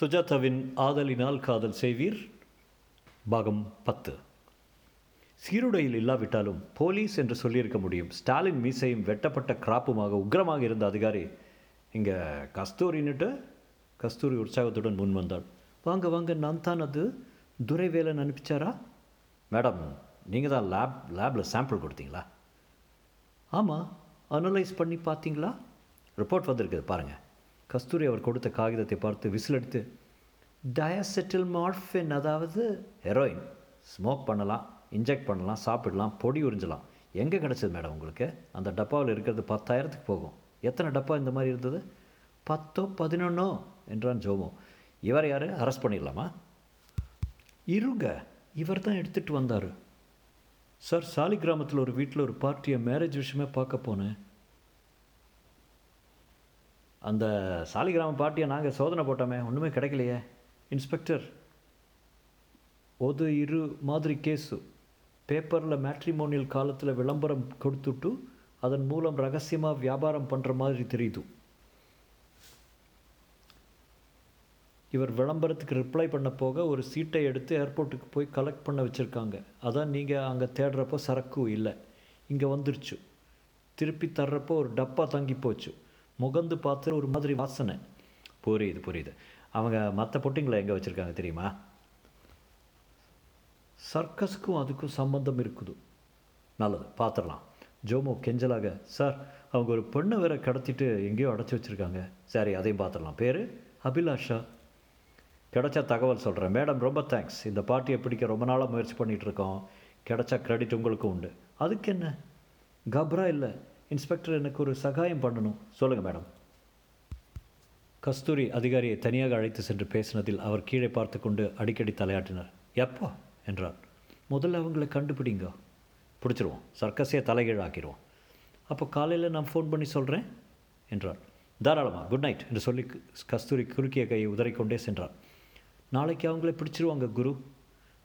சுஜாதாவின் 0.00 0.72
ஆதலினால் 0.74 1.38
காதல் 1.40 1.74
செய்வீர். 1.80 2.30
பாகம் 3.28 3.74
பத்து. 3.84 4.12
சீருடையில் 5.34 5.94
இல்லாவிட்டாலும் 5.94 6.64
போலீஸ் 6.74 7.16
என்று 7.16 7.34
சொல்லியிருக்க 7.34 7.78
முடியும். 7.78 8.10
ஸ்டாலின் 8.10 8.60
மீசையும் 8.64 9.02
வெட்டப்பட்ட 9.02 9.52
கிராப்புமாக 9.52 10.20
உக்கிரமாக 10.22 10.60
இருந்த 10.60 10.86
அதிகாரி 10.86 11.28
இங்கே 11.92 12.16
கஸ்தூரின்னுட்டு 12.56 13.28
கஸ்தூரி 13.96 14.36
உற்சாகத்துடன் 14.36 14.94
முன் 14.94 15.12
வந்தாள். 15.12 15.44
வாங்க 15.82 16.08
வாங்க 16.08 16.34
நான் 16.34 16.60
தான் 16.60 16.80
அது. 16.80 17.04
துரைவேலன் 17.66 18.22
அனுப்பிச்சாரா? 18.24 18.76
மேடம் 19.52 19.82
நீங்கள் 20.26 20.50
தான் 20.50 20.70
லேப் 20.74 20.98
லேபில் 21.18 21.50
சாம்பிள் 21.52 21.84
கொடுத்தீங்களா? 21.86 22.22
ஆமாம் 23.50 23.98
அனலைஸ் 24.30 24.78
பண்ணி 24.82 24.96
பார்த்தீங்களா? 24.96 25.52
ரிப்போர்ட் 26.18 26.50
வந்திருக்குது 26.50 26.86
பாருங்கள் 26.92 27.28
கஸ்தூரி 27.72 28.06
அவர் 28.06 28.26
கொடுத்த 28.26 28.48
காகிதத்தை 28.50 28.96
பார்த்து 28.98 29.26
விசிலடித்து 29.30 29.80
டயசெட்டில் 30.78 31.46
மார்ஃபின் 31.56 32.12
அதாவது 32.18 32.62
ஹெரோயின் 33.04 33.42
ஸ்மோக் 33.92 34.24
பண்ணலாம் 34.26 34.64
இன்ஜெக்ட் 34.96 35.28
பண்ணலாம் 35.28 35.60
சாப்பிடலாம் 35.64 36.14
பொடி 36.22 36.40
உறிஞ்சலாம். 36.44 36.84
எங்கே 37.12 37.38
கிடச்சிது 37.38 37.74
மேடம் 37.76 37.94
உங்களுக்கு? 37.96 38.26
அந்த 38.52 38.68
டப்பாவில் 38.70 39.12
இருக்கிறது 39.14 39.42
பத்தாயிரத்துக்கு 39.52 40.06
போகும். 40.06 40.34
எத்தனை 40.60 40.88
டப்பா 40.96 41.14
இந்த 41.16 41.30
மாதிரி 41.30 41.52
இருந்தது? 41.52 41.80
பத்தோ 42.46 42.82
பதினொன்னோ? 43.00 43.48
என்றான் 43.88 44.22
ஜோமோ. 44.26 44.48
இவர் 45.02 45.28
யார்? 45.28 45.46
அரெஸ்ட் 45.62 45.84
பண்ணிடலாமா? 45.84 46.26
இருங்க 47.76 48.06
இவர் 48.54 48.84
தான் 48.86 48.98
எடுத்துகிட்டு 49.00 49.32
வந்தார். 49.32 49.70
சார் 50.82 51.06
சாலிகிராமத்தில் 51.16 51.84
ஒரு 51.84 51.92
வீட்டில் 51.92 52.22
ஒரு 52.22 52.34
பார்ட்டியை 52.44 52.80
மேரேஜ் 52.80 53.16
விஷயமே 53.22 53.50
பார்க்க 53.50 53.86
போனேன். 53.88 54.16
அந்த 57.08 57.24
சாலிகிராம 57.72 58.16
பார்ட்டியை 58.22 58.46
நாங்கள் 58.52 58.76
சோதனை 58.78 59.02
போட்டோமே 59.08 59.38
ஒன்றுமே 59.48 59.68
கிடைக்கலையே. 59.76 60.18
இன்ஸ்பெக்டர் 60.68 61.24
ஒரு 63.06 63.26
இரு 63.42 63.60
மாதிரி 63.90 64.14
கேஸு 64.26 64.56
பேப்பரில் 65.28 65.82
மேட்ரிமோனியல் 65.84 66.52
காலத்தில் 66.56 66.98
விளம்பரம் 67.00 67.44
கொடுத்துட்டு 67.64 68.10
அதன் 68.66 68.86
மூலம் 68.86 69.20
ரகசியமாக 69.24 69.80
வியாபாரம் 69.84 70.30
பண்ணுற 70.30 70.54
மாதிரி 70.62 70.84
தெரியுது. 70.94 71.22
இவர் 74.94 75.12
விளம்பரத்துக்கு 75.18 75.74
ரிப்ளை 75.82 76.06
பண்ண 76.14 76.30
போக 76.42 76.66
ஒரு 76.66 76.82
சீட்டை 76.92 77.22
எடுத்து 77.24 77.52
ஏர்போர்ட்டுக்கு 77.62 78.06
போய் 78.14 78.34
கலெக்ட் 78.38 78.66
பண்ண 78.66 78.80
வச்சுருக்காங்க. 78.86 79.36
அதான் 79.68 79.92
நீங்கள் 79.96 80.26
அங்கே 80.30 80.48
தேடுறப்போ 80.58 80.98
சரக்கு 81.06 81.42
இல்லை. 81.56 81.72
இங்கே 82.32 82.46
வந்துருச்சு. 82.54 82.96
திருப்பி 83.74 84.06
தர்றப்போ 84.18 84.54
ஒரு 84.62 84.70
டப்பா 84.80 85.06
தங்கி 85.14 85.34
போச்சு. 85.34 85.72
முகந்து 86.20 86.54
பார்த்து 86.54 86.96
ஒரு 86.96 87.06
மாதிரி 87.06 87.34
வாசனை. 87.34 87.76
புரியுது 88.46 88.80
புரியுது. 88.86 89.12
அவங்க 89.50 89.90
மற்ற 89.90 90.20
பொட்டிங்களை 90.20 90.58
எங்கே 90.62 90.76
வச்சுருக்காங்க 90.76 91.12
தெரியுமா? 91.12 91.46
சர்க்கஸுக்கும் 93.94 94.60
அதுக்கும் 94.62 94.96
சம்பந்தம் 95.00 95.38
இருக்குது. 95.38 95.74
நல்லது 96.56 96.84
பார்த்துடலாம் 96.98 97.44
ஜோமோ 97.86 98.12
கெஞ்சலாக 98.24 98.80
சார் 98.84 99.14
அவங்க 99.52 99.72
ஒரு 99.72 99.82
பெண்ணை 99.82 100.18
வேற 100.18 100.34
கடத்திட்டு 100.34 100.86
எங்கேயோ 101.06 101.30
அடைச்சி 101.30 101.54
வச்சுருக்காங்க. 101.56 102.00
சரி 102.24 102.54
அதையும் 102.54 102.86
பார்த்துடலாம் 102.86 103.16
பேர்? 103.16 103.40
அபிலாஷா. 103.84 104.44
கிடைச்ச 105.52 105.84
தகவல் 105.84 106.24
சொல்கிறேன் 106.24 106.54
மேடம் 106.54 106.78
ரொம்ப 106.78 107.00
தேங்க்ஸ். 107.00 107.40
இந்த 107.44 107.62
பாட்டியை 107.62 108.00
பிடிக்க 108.00 108.26
ரொம்ப 108.26 108.44
நாளாக 108.44 108.70
முயற்சி 108.70 108.94
பண்ணிகிட்ருக்கோம் 108.94 109.58
கிடைச்ச 110.10 110.32
க்ரெடிட் 110.46 110.74
உங்களுக்கும் 110.74 111.10
உண்டு. 111.10 111.32
அதுக்கு 111.56 111.92
என்ன? 111.92 112.16
கப்ரா 112.90 113.26
இல்லை. 113.26 113.50
இன்ஸ்பெக்டர் 113.94 114.36
எனக்கு 114.38 114.62
ஒரு 114.62 114.72
சகாயம் 114.82 115.22
பண்ணணும். 115.22 115.56
சொல்லுங்கள் 115.78 116.06
மேடம். 116.08 116.26
கஸ்தூரி 118.00 118.44
அதிகாரியை 118.58 118.98
தனியாக 118.98 119.34
அழைத்து 119.38 119.62
சென்று 119.68 119.86
பேசினதில் 119.94 120.38
அவர் 120.48 120.62
கீழே 120.68 120.88
பார்த்து 120.88 121.20
கொண்டு 121.20 121.44
அடிக்கடி 121.56 121.92
தலையாட்டினார். 121.92 122.50
எப்போ? 122.84 123.06
என்றார். 123.46 123.74
முதல்ல 124.30 124.60
அவங்கள 124.60 124.86
கண்டுபிடிங்க. 124.96 125.48
பிடிச்சிருவோம். 126.22 126.62
சர்க்கஸையை 126.80 127.22
தலைகீழ் 127.30 127.64
ஆக்கிடுவோம் 127.66 128.00
அப்போ 128.72 128.86
காலையில் 128.96 129.34
நான் 129.36 129.50
ஃபோன் 129.52 129.70
பண்ணி 129.70 129.86
சொல்கிறேன் 129.96 130.26
என்றார். 130.90 131.20
தாராளமாக 131.60 132.08
குட் 132.08 132.24
நைட் 132.26 132.46
என்று 132.48 132.60
சொல்லி 132.66 132.82
கஸ்தூரி 133.32 133.66
குறுக்கிய 133.74 134.06
கையை 134.06 134.28
உதறிக்கொண்டே 134.34 134.78
சென்றார். 134.86 135.14
நாளைக்கு 135.96 136.26
அவங்கள 136.30 136.52
பிடிச்சிருவாங்க 136.60 137.12
குரு. 137.12 137.32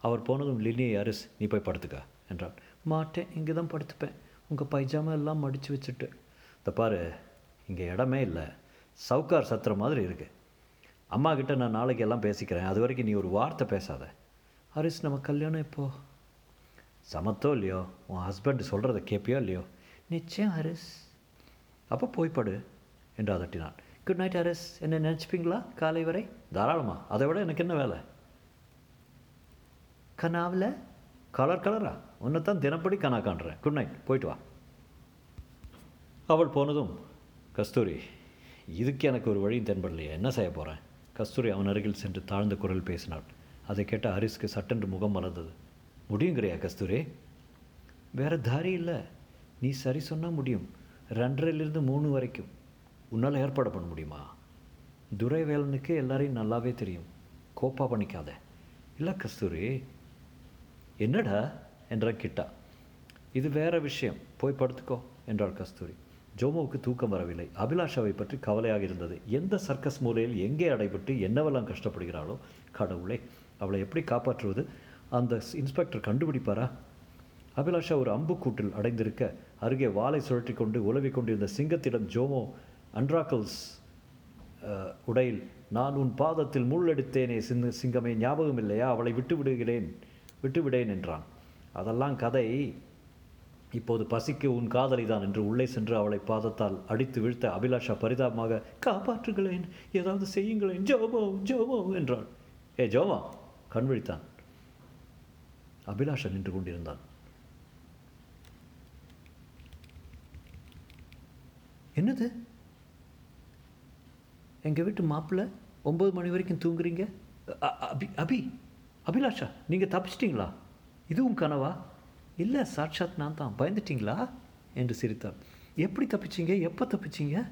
அவர் 0.01 0.27
போனதும் 0.29 0.61
லினியை 0.67 0.93
அரிஸ் 1.01 1.25
நீ 1.39 1.45
போய் 1.45 1.67
படுத்துக்க 1.67 1.99
என்றார். 2.29 2.55
மாட்டேன் 2.93 3.27
இங்கே 3.35 3.53
தான் 3.53 3.73
படுத்துப்பேன். 3.73 4.15
உங்கள் 4.49 4.71
பைஜாமா 4.73 5.11
எல்லாம் 5.19 5.43
மடித்து 5.45 5.69
வச்சுட்டு. 5.75 6.07
இந்த 6.57 6.71
பாரு 6.79 6.99
இங்கே 7.67 7.85
இடமே 7.93 8.21
இல்லை. 8.21 8.45
சவுக்கார் 9.09 9.51
சத்துற 9.51 9.75
மாதிரி 9.75 10.01
இருக்குது 10.05 10.33
அம்மா 11.15 11.31
கிட்ட 11.35 11.55
நான் 11.55 11.77
நாளைக்கு 11.77 12.03
எல்லாம் 12.03 12.25
பேசிக்கிறேன். 12.25 12.69
அது 12.71 12.79
வரைக்கும் 12.79 13.07
நீ 13.07 13.13
ஒரு 13.13 13.29
வார்த்தை 13.37 13.67
பேசாத. 13.67 14.03
ஹரிஸ் 14.75 15.01
நம்ம 15.01 15.17
கல்யாணம் 15.29 15.65
இப்போ 15.67 15.83
சமத்தோ 17.13 17.49
இல்லையோ? 17.51 17.81
உன் 18.11 18.23
ஹஸ்பண்ட் 18.27 18.63
சொல்கிறத 18.71 18.99
கேட்பியோ 19.11 19.37
இல்லையோ? 19.43 19.63
நிச்சயம் 20.09 20.53
ஹரிஸ் 20.57 20.87
அப்போ 21.93 22.05
போய் 22.07 22.35
படு 22.37 22.55
என்று 23.17 23.31
அதட்டினான். 23.35 23.77
குட் 24.05 24.21
நைட் 24.21 24.37
ஹரிஸ் 24.39 24.65
என்ன 24.79 24.99
நினச்சிப்பீங்களா 24.99 25.59
காலை 25.81 26.03
வரை? 26.03 26.23
தாராளமா. 26.51 26.95
அதை 27.09 27.27
விட 27.27 27.39
எனக்கு 27.39 27.63
என்ன 27.65 27.77
வேலை? 27.81 27.97
கனாவில்? 30.21 30.67
கலர் 31.37 31.63
கலரா? 31.63 31.93
உன்னை 32.19 32.41
தான் 32.41 32.59
தினப்படி 32.59 32.97
கனா 32.97 33.21
காண்றேன். 33.21 33.57
குட் 33.61 33.73
நைட் 33.73 34.05
போயிட்டு 34.05 34.27
வா. 34.27 34.37
அவள் 36.27 36.47
போனதும் 36.47 36.99
கஸ்தூரி 37.51 37.97
இதுக்கு 38.67 39.07
எனக்கு 39.07 39.29
ஒரு 39.29 39.39
வழியும் 39.39 39.65
தென்படலையே. 39.65 40.09
என்ன 40.09 40.29
செய்ய 40.29 40.51
போகிறேன் 40.51 40.77
கஸ்தூரி 41.13 41.49
அவன் 41.49 41.67
அருகில் 41.67 41.99
சென்று 42.01 42.23
தாழ்ந்த 42.23 42.55
குரல் 42.55 42.81
பேசினாள். 42.81 43.25
அதை 43.67 43.85
கேட்ட 43.85 44.17
ஹரிஸ்க்கு 44.17 44.45
சட்டென்று 44.45 44.87
முகம் 44.87 45.15
மலர்ந்தது 45.15 45.51
முடியுங்கிறியா 46.09 46.57
கஸ்தூரி? 46.57 47.07
வேற 48.11 48.37
தாரி 48.37 48.71
இல்லை. 48.71 48.99
நீ 49.61 49.69
சரி 49.69 49.99
சொன்னால் 49.99 50.37
முடியும். 50.39 50.69
ரெண்டரைலேருந்து 51.09 51.81
மூணு 51.81 52.09
வரைக்கும். 52.09 52.49
உன்னால் 53.09 53.35
ஏற்பாடு 53.35 53.71
பண்ண 53.71 53.87
முடியுமா? 53.87 54.35
துரைவேலனுக்கு 55.17 55.95
எல்லாரையும் 55.95 56.39
நல்லாவே 56.39 56.73
தெரியும். 56.73 57.09
கோப்பா 57.61 57.83
பண்ணிக்காத. 57.83 58.27
இல்லை 58.97 59.13
கஸ்தூரி 59.17 59.83
என்னடா? 60.97 61.39
என்ற 61.89 62.11
கிட்டா. 62.11 62.45
இது 63.33 63.49
வேற 63.49 63.79
விஷயம். 63.79 64.17
போய் 64.37 64.59
படுத்துக்கோ 64.59 64.97
என்றாள் 65.25 65.55
கஸ்தூரி. 65.59 65.93
ஜோமோவுக்கு 66.39 66.79
தூக்கம் 66.79 67.09
வரவில்லை. 67.09 67.47
அபிலாஷாவை 67.63 68.13
பற்றி 68.15 68.37
கவலையாக 68.37 68.83
இருந்தது. 68.83 69.15
எந்த 69.39 69.57
சர்க்கஸ் 69.57 70.01
மூலையில் 70.01 70.35
எங்கே 70.47 70.67
அடைபட்டு 70.69 71.13
என்னவெல்லாம் 71.27 71.69
கஷ்டப்படுகிறாளோ 71.71 72.35
கடவுளே 72.71 73.17
அவளை 73.57 73.79
எப்படி 73.79 74.03
காப்பாற்றுவது? 74.03 74.63
அந்த 75.09 75.41
இன்ஸ்பெக்டர் 75.61 76.05
கண்டுபிடிப்பாரா? 76.07 76.67
அபிலாஷா 77.57 77.95
ஒரு 78.03 78.11
அம்புக்கூட்டில் 78.17 78.71
அடைந்திருக்க 78.79 79.23
அருகே 79.59 79.87
வாளை 79.87 80.19
சுழற்றி 80.29 80.53
கொண்டு 80.53 80.77
உலவிக் 80.85 81.13
கொண்டிருந்த 81.13 81.47
சிங்கத்திடம் 81.57 82.07
ஜோமோ 82.15 82.41
அன்றாக்கல்ஸ் 82.99 83.59
உடையில் 85.05 85.41
நான் 85.69 85.93
உன் 85.93 86.11
பாதத்தில் 86.21 86.67
முள்ளெடுத்தேனே 86.71 87.37
சிங்க 87.47 87.71
சிங்கமே 87.81 88.11
ஞாபகம் 88.15 88.57
இல்லையா 88.57 88.89
அவளை 88.89 89.13
விட்டு 89.13 89.35
விடுகிறேன் 89.37 89.87
விட்டுவிடேன் 90.43 90.93
என்றான். 90.95 91.25
அதெல்லாம் 91.79 92.15
கதை. 92.23 92.47
இப்போது 93.77 94.03
பசிக்கு 94.11 94.47
உன் 94.57 94.67
காதலி 94.75 95.05
தான் 95.05 95.23
என்று 95.27 95.41
உள்ளே 95.47 95.65
சென்று 95.65 95.95
அவளை 96.01 96.19
பாதத்தால் 96.27 96.75
அடித்து 96.87 97.21
வீழ்த்த 97.21 97.45
அபிலாஷா 97.55 97.93
பரிதாபமாக 98.03 98.61
காப்பாற்றுகளேன் 98.85 99.65
ஏதாவது 99.99 100.25
செய்யுங்களேன் 100.35 100.85
ஜோமோ 100.91 101.21
ஜோமோ 101.49 101.79
என்றாள். 101.99 102.27
ஏ 102.79 102.85
ஜோமா 102.87 103.17
கண்விழித்தான் 103.73 104.23
அபிலாஷா 105.91 106.29
நின்று 106.31 106.51
கொண்டிருந்தான். 106.51 107.01
என்னது? 111.99 112.27
எங்கள் 114.67 114.85
வீட்டு 114.85 115.03
மாப்பிள்ளை 115.03 115.45
ஒம்பது 115.89 116.11
மணி 116.11 116.29
வரைக்கும் 116.33 116.63
தூங்குறீங்க? 116.63 117.03
அபி 117.91 118.07
அபி 118.23 118.39
அபிலாஷா 119.07 119.49
நீங்கள் 119.67 119.87
தப்பிச்சிட்டிங்களா? 119.87 120.49
இதுவும் 121.07 121.37
கனவா? 121.37 121.75
இல்லை 122.37 122.63
சாட்சாத் 122.63 123.17
நான் 123.17 123.33
தான். 123.33 123.53
பயந்துட்டிங்களா? 123.57 124.29
என்று 124.73 124.93
சிரித்தார் 124.93 125.33
எப்படி 125.75 126.17
தப்பிச்சிங்க? 126.17 126.61
எப்போ 126.61 126.85
தப்பிச்சிங்க? 126.85 127.47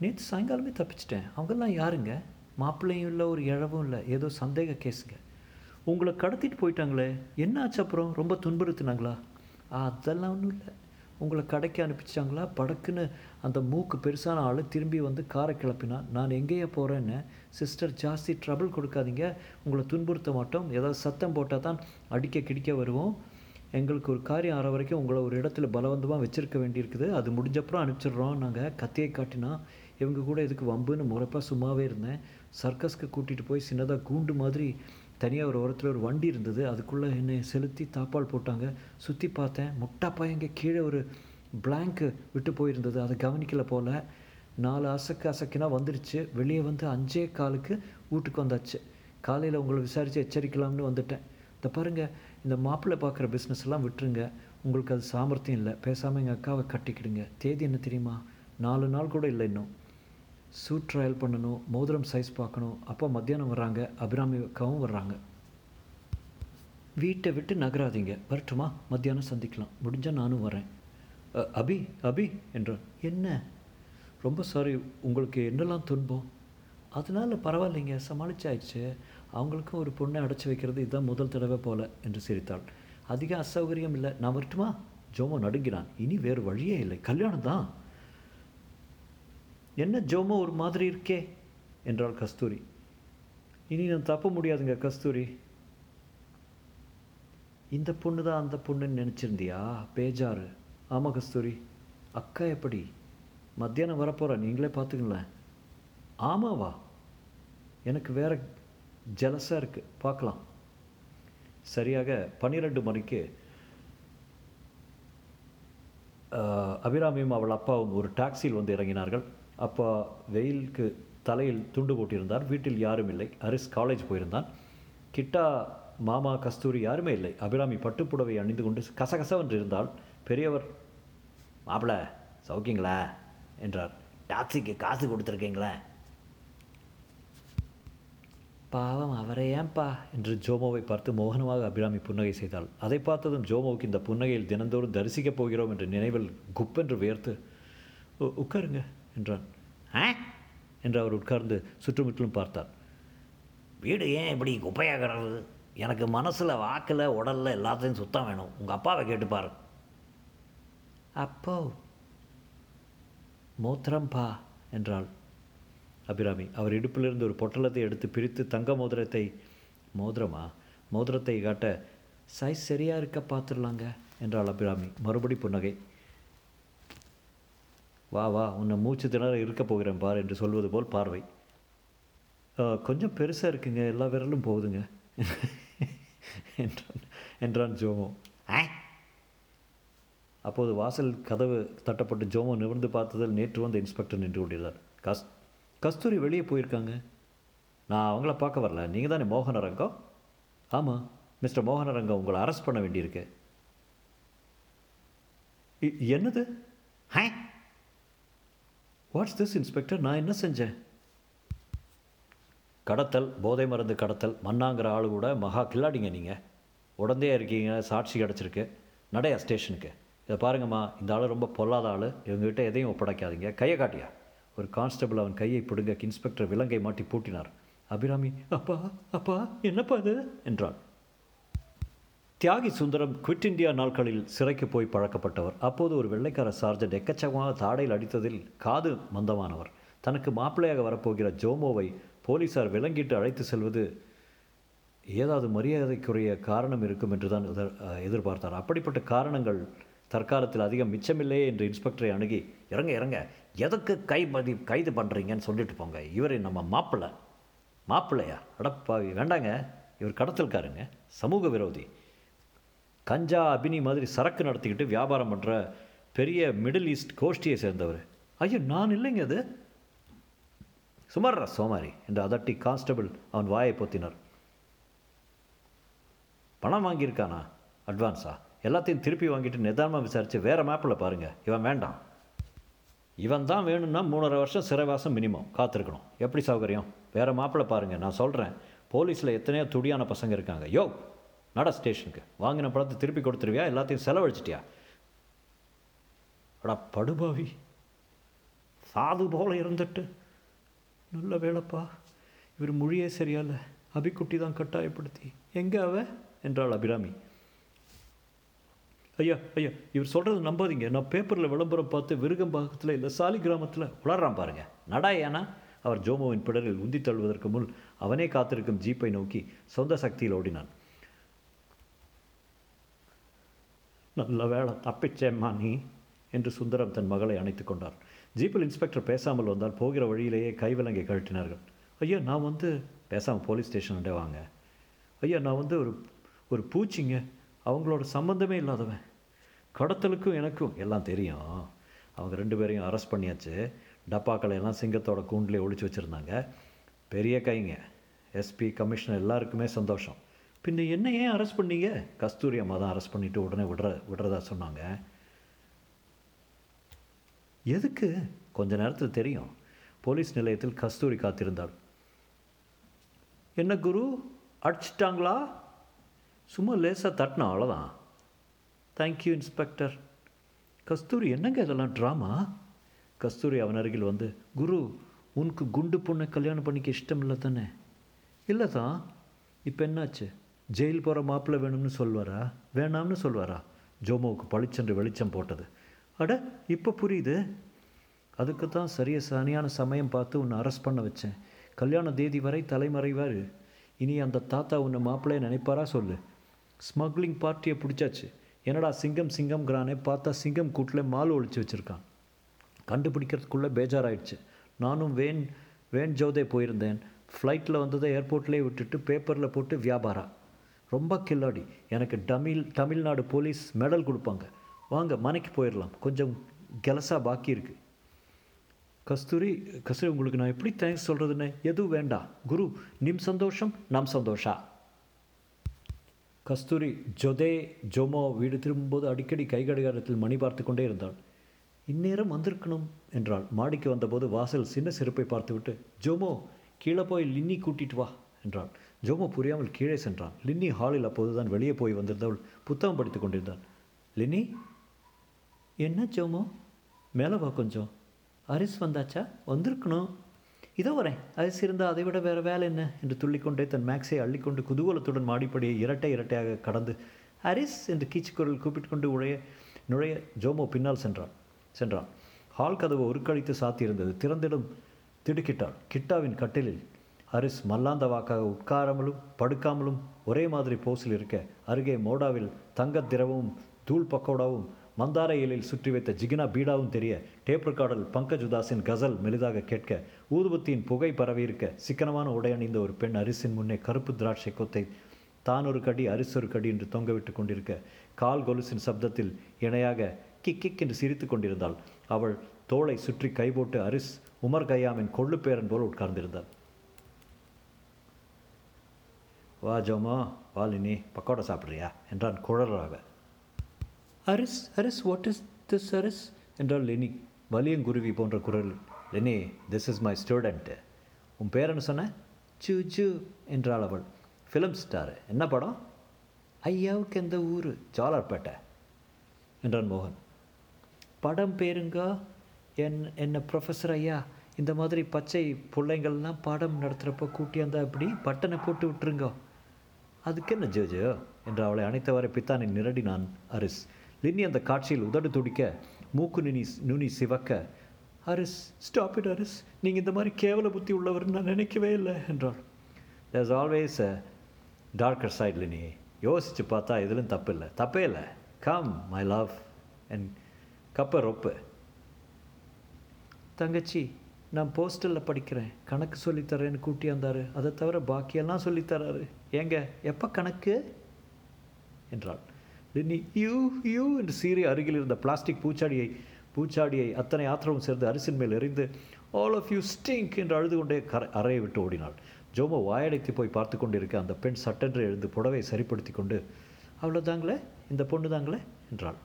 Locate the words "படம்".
515.46-515.76, 521.20-521.56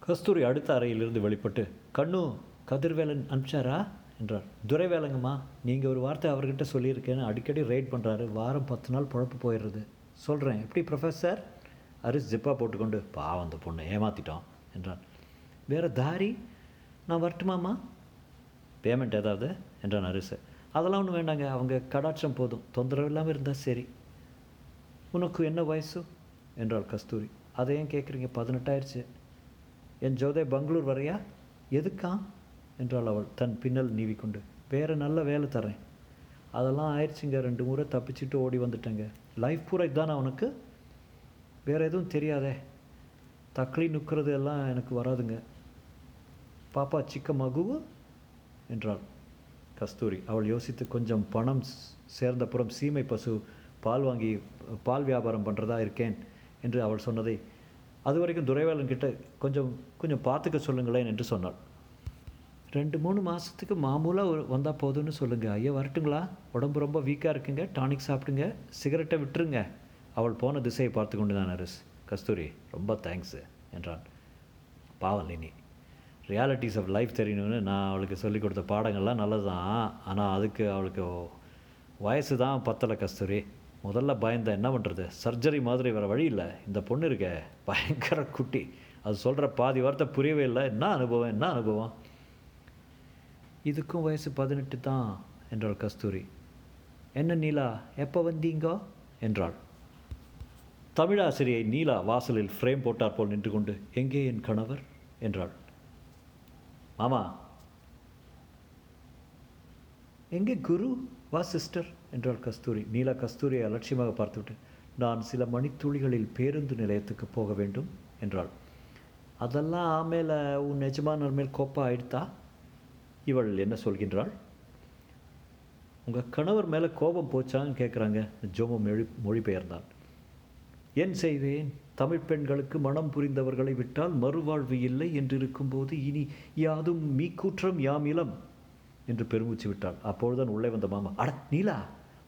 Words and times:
கஸ்தூரி 0.00 0.42
அடுத்த 0.42 0.74
அறையிலிருந்து 0.74 1.20
வெளிப்பட்டு 1.20 1.64
கண்ணு 1.98 2.22
கதிர்வேலன் 2.70 3.26
அனுப்பிச்சாரா? 3.30 3.86
என்றார். 4.20 4.42
துரைவேலங்கம்மா 4.68 5.40
நீங்கள் 5.64 5.90
ஒரு 5.90 6.00
வார்த்தை 6.00 6.30
அவர்கிட்ட 6.30 6.64
சொல்லியிருக்கேன்னு 6.72 7.24
அடிக்கடி 7.24 7.62
ரைட் 7.62 7.92
பண்ணுறாரு 7.92 8.32
வாரம் 8.32 8.64
பத்து 8.64 8.90
நாள் 8.90 9.06
பொழப்பு 9.12 9.36
போயிடுறது. 9.42 9.86
சொல்கிறேன் 10.12 10.60
எப்படி 10.60 10.86
ப்ரொஃபஸர் 10.86 11.42
அரிஸ் 12.02 12.28
ஜிப்பாக 12.30 12.56
போட்டுக்கொண்டு 12.56 13.02
பாவம் 13.10 13.42
அந்த 13.42 13.56
பொண்ணை 13.56 13.86
ஏமாற்றிட்டோம் 13.86 14.40
என்றான் 14.74 14.98
வேறு 15.68 15.92
தாரி? 15.92 16.38
நான் 17.08 17.22
வரட்டுமாம்மா? 17.22 17.78
பேமெண்ட் 18.82 19.14
ஏதாவது? 19.14 19.56
என்றான் 19.82 20.04
அரிசு. 20.04 20.38
அதெல்லாம் 20.72 21.08
ஒன்றும் 21.08 21.16
வேண்டாங்க. 21.16 21.48
அவங்க 21.48 21.80
கடாட்சம் 21.88 22.34
போதும். 22.34 22.62
தொந்தரவு 22.72 23.06
இல்லாமல் 23.06 23.30
இருந்தால் 23.30 23.54
சரி. 23.54 23.88
உனக்கு 25.10 25.44
என்ன 25.44 25.62
வயசு? 25.62 26.04
என்றாள் 26.56 26.86
கஸ்தூரி. 26.86 27.30
அதை 27.52 27.76
ஏன் 27.76 27.86
கேட்குறீங்க 27.86 28.28
பதினெட்டாயிருச்சு. 28.34 29.04
என் 30.00 30.14
ஜோதே 30.14 30.44
பெங்களூர் 30.44 30.86
வரையா? 30.86 31.20
எதுக்கா? 31.70 32.18
என்றாள் 32.80 33.10
அவள். 33.12 33.28
தன் 33.40 33.58
பின்னல் 33.62 33.94
நீவிக்கொண்டு 33.94 34.40
வேறு 34.72 34.94
நல்ல 35.04 35.22
வேலை 35.28 35.46
தரேன் 35.54 35.80
அதெல்லாம் 36.58 36.92
ஆயிடுச்சுங்க. 36.96 37.38
ரெண்டு 37.46 37.64
முறை 37.64 37.84
தப்பிச்சுட்டு 37.90 38.36
ஓடி 38.44 38.58
வந்துட்டேங்க. 38.58 39.04
லைஃப் 39.36 39.68
பூரா 39.68 39.84
இதுதானே 39.84 40.12
அவனுக்கு 40.18 40.46
வேறு 41.64 41.84
எதுவும் 41.84 42.12
தெரியாதே. 42.16 42.52
தக்களி 43.56 43.86
நுக்கிறது 43.94 44.32
எல்லாம் 44.38 44.68
எனக்கு 44.68 44.92
வராதுங்க. 44.98 45.36
பாப்பா 46.74 46.98
சிக்க 47.04 47.32
மகுவு? 47.32 47.76
என்றாள். 48.70 49.00
கஸ்தூரி. 49.78 50.18
அவள் 50.26 50.50
யோசித்து 50.54 50.84
கொஞ்சம் 50.88 51.24
பணம் 51.30 51.62
சேர்ந்தப்புறம் 52.20 52.74
சீமை 52.80 53.02
பசு 53.02 53.32
பால் 53.80 54.06
வாங்கி 54.08 54.30
பால் 54.82 55.04
வியாபாரம் 55.04 55.46
பண்ணுறதா 55.46 55.76
இருக்கேன் 55.80 56.16
என்று 56.62 56.78
அவள் 56.82 57.06
சொன்னதை 57.06 57.34
அது 58.02 58.18
வரைக்கும் 58.18 58.48
துரைவேலன் 58.50 58.90
கிட்ட 58.92 59.06
கொஞ்சம் 59.38 59.70
கொஞ்சம் 59.98 60.24
பார்த்துக்க 60.24 60.56
சொல்லுங்களேன் 60.66 61.10
என்று 61.12 61.24
சொன்னாள். 61.24 61.58
ரெண்டு 62.74 62.98
மூணு 62.98 63.20
மாதத்துக்கு 63.20 63.74
மாமூலாக 63.74 64.30
ஒரு 64.32 64.46
வந்தால் 64.48 64.76
போதும்னு 64.82 65.08
சொல்லுங்கள் 65.08 65.50
ஐயா 65.50 65.72
வரட்டுங்களா? 65.72 66.28
உடம்பு 66.52 66.78
ரொம்ப 66.80 67.00
வீக்காக 67.00 67.32
இருக்குங்க. 67.34 67.62
டானிக் 67.78 68.04
சாப்பிடுங்க. 68.06 68.54
சிகரெட்டை 68.68 69.18
விட்டுருங்க. 69.22 69.66
அவள் 70.14 70.32
போன 70.32 70.60
திசையை 70.60 70.92
பார்த்து 70.94 71.18
கொண்டு 71.18 71.34
தான் 71.34 71.50
அரஸ் 71.56 71.76
கஸ்தூரி 72.10 72.52
ரொம்ப 72.70 72.94
தேங்க்ஸு 72.94 73.40
என்றான். 73.70 74.02
பாவம் 74.98 75.28
லினி. 75.28 75.50
ரியாலிட்டிஸ் 76.28 76.78
ஆஃப் 76.80 76.88
லைஃப் 76.88 77.10
தெரியணும்னு 77.16 77.60
நான் 77.60 77.88
அவளுக்கு 77.88 78.16
சொல்லிக் 78.16 78.42
கொடுத்த 78.42 78.74
பாடங்கள்லாம் 78.74 79.20
நல்லது 79.22 79.44
தான் 79.44 79.94
ஆனால் 80.04 80.36
அதுக்கு 80.36 80.70
அவளுக்கு 80.70 81.28
வயசு 81.98 82.36
தான் 82.36 82.62
பத்தலை 82.64 82.96
கஸ்தூரி. 82.96 83.40
முதல்ல 83.84 84.14
பயந்தேன் 84.24 84.58
என்ன 84.60 84.70
பண்ணுறது 84.70 85.06
சர்ஜரி 85.24 85.62
மாதிரி 85.62 85.90
வேறு 85.90 86.06
வழி 86.06 86.24
இல்லை. 86.24 86.46
இந்த 86.66 86.80
பொண்ணு 86.80 87.06
இருக்க. 87.06 87.42
பயங்கர 87.64 88.22
குட்டி. 88.22 88.74
அது 89.02 89.14
சொல்கிற 89.14 89.48
பாதி 89.48 89.80
வார்த்தை 89.80 90.06
புரியவே 90.06 90.42
இல்லை. 90.42 90.64
என்ன 90.64 90.86
அனுபவம்? 90.86 91.28
என்ன 91.28 91.50
அனுபவம்? 91.50 91.92
இதுக்கும் 93.64 94.02
வயசு 94.02 94.30
பதினெட்டு 94.30 94.80
தான் 94.80 95.20
என்றாள் 95.50 95.76
கஸ்தூரி. 95.76 96.24
என்ன 97.12 97.34
நீலா 97.34 97.80
எப்போ 97.96 98.30
வந்தீங்கோ? 98.30 98.80
என்றாள். 99.20 99.52
தமிழாசிரியை 100.96 101.64
நீலா 101.64 102.00
வாசலில் 102.00 102.50
ஃப்ரேம் 102.60 102.82
போட்டார் 102.82 103.14
போல் 103.14 103.28
நின்று 103.28 103.50
கொண்டு 103.50 103.78
எங்கே 103.94 104.26
என் 104.26 104.40
கணவர்? 104.40 104.80
என்றாள். 105.20 105.50
மாமா. 106.96 107.38
எங்கே 110.30 110.56
குரு? 110.56 111.08
வா 111.30 111.42
சிஸ்டர் 111.42 111.86
என்றாள் 112.10 112.38
கஸ்தூரி. 112.38 112.86
நீலா 112.92 113.12
கஸ்தூரியை 113.12 113.64
அலட்சியமாக 113.64 114.10
பார்த்துவிட்டு 114.10 114.54
நான் 114.98 115.20
சில 115.20 115.44
மணித்துளிகளில் 115.44 116.28
பேருந்து 116.34 116.74
நிலையத்துக்கு 116.74 117.26
போக 117.26 117.52
வேண்டும் 117.52 117.88
என்றாள். 118.20 118.48
அதெல்லாம் 119.38 119.90
ஆமேல 119.90 120.56
உன் 120.56 120.80
எஜமானர் 120.80 121.30
மேல் 121.30 121.56
கோப்பா 121.58 121.82
ஆயிடுத்தா 121.88 122.28
இவள் 123.30 123.58
என்ன 123.58 123.76
சொல்கின்றாள்? 123.84 124.30
உங்கள் 126.06 126.28
கணவர் 126.30 126.66
மேலே 126.66 126.90
கோபம் 126.94 127.30
போச்சான்னு 127.32 127.78
கேட்குறாங்க 127.80 128.28
ஜோமம் 128.56 128.84
மொழி 128.84 129.06
மொழிபெயர்ந்தான். 129.24 129.86
என் 130.94 131.14
செய்வேன். 131.14 131.72
தமிழ் 131.94 132.26
பெண்களுக்கு 132.28 132.78
மனம் 132.78 133.12
புரிந்தவர்களை 133.14 133.74
விட்டால் 133.74 134.18
மறுவாழ்வு 134.18 134.76
இல்லை 134.80 135.14
என்று 135.14 135.36
இருக்கும்போது 135.36 136.04
இனி 136.04 136.28
யாதும் 136.54 137.18
மீக்கூற்றம் 137.18 137.78
யாம் 137.78 138.06
இளம். 138.06 138.34
என்று 139.06 139.24
பெருமூச்சு 139.24 139.68
விட்டாள். 139.68 139.94
அப்பொழுதுதான் 140.02 140.54
உள்ளே 140.54 140.68
வந்த 140.68 140.86
மாமா. 140.86 141.12
அட 141.16 141.34
நீலா 141.50 141.78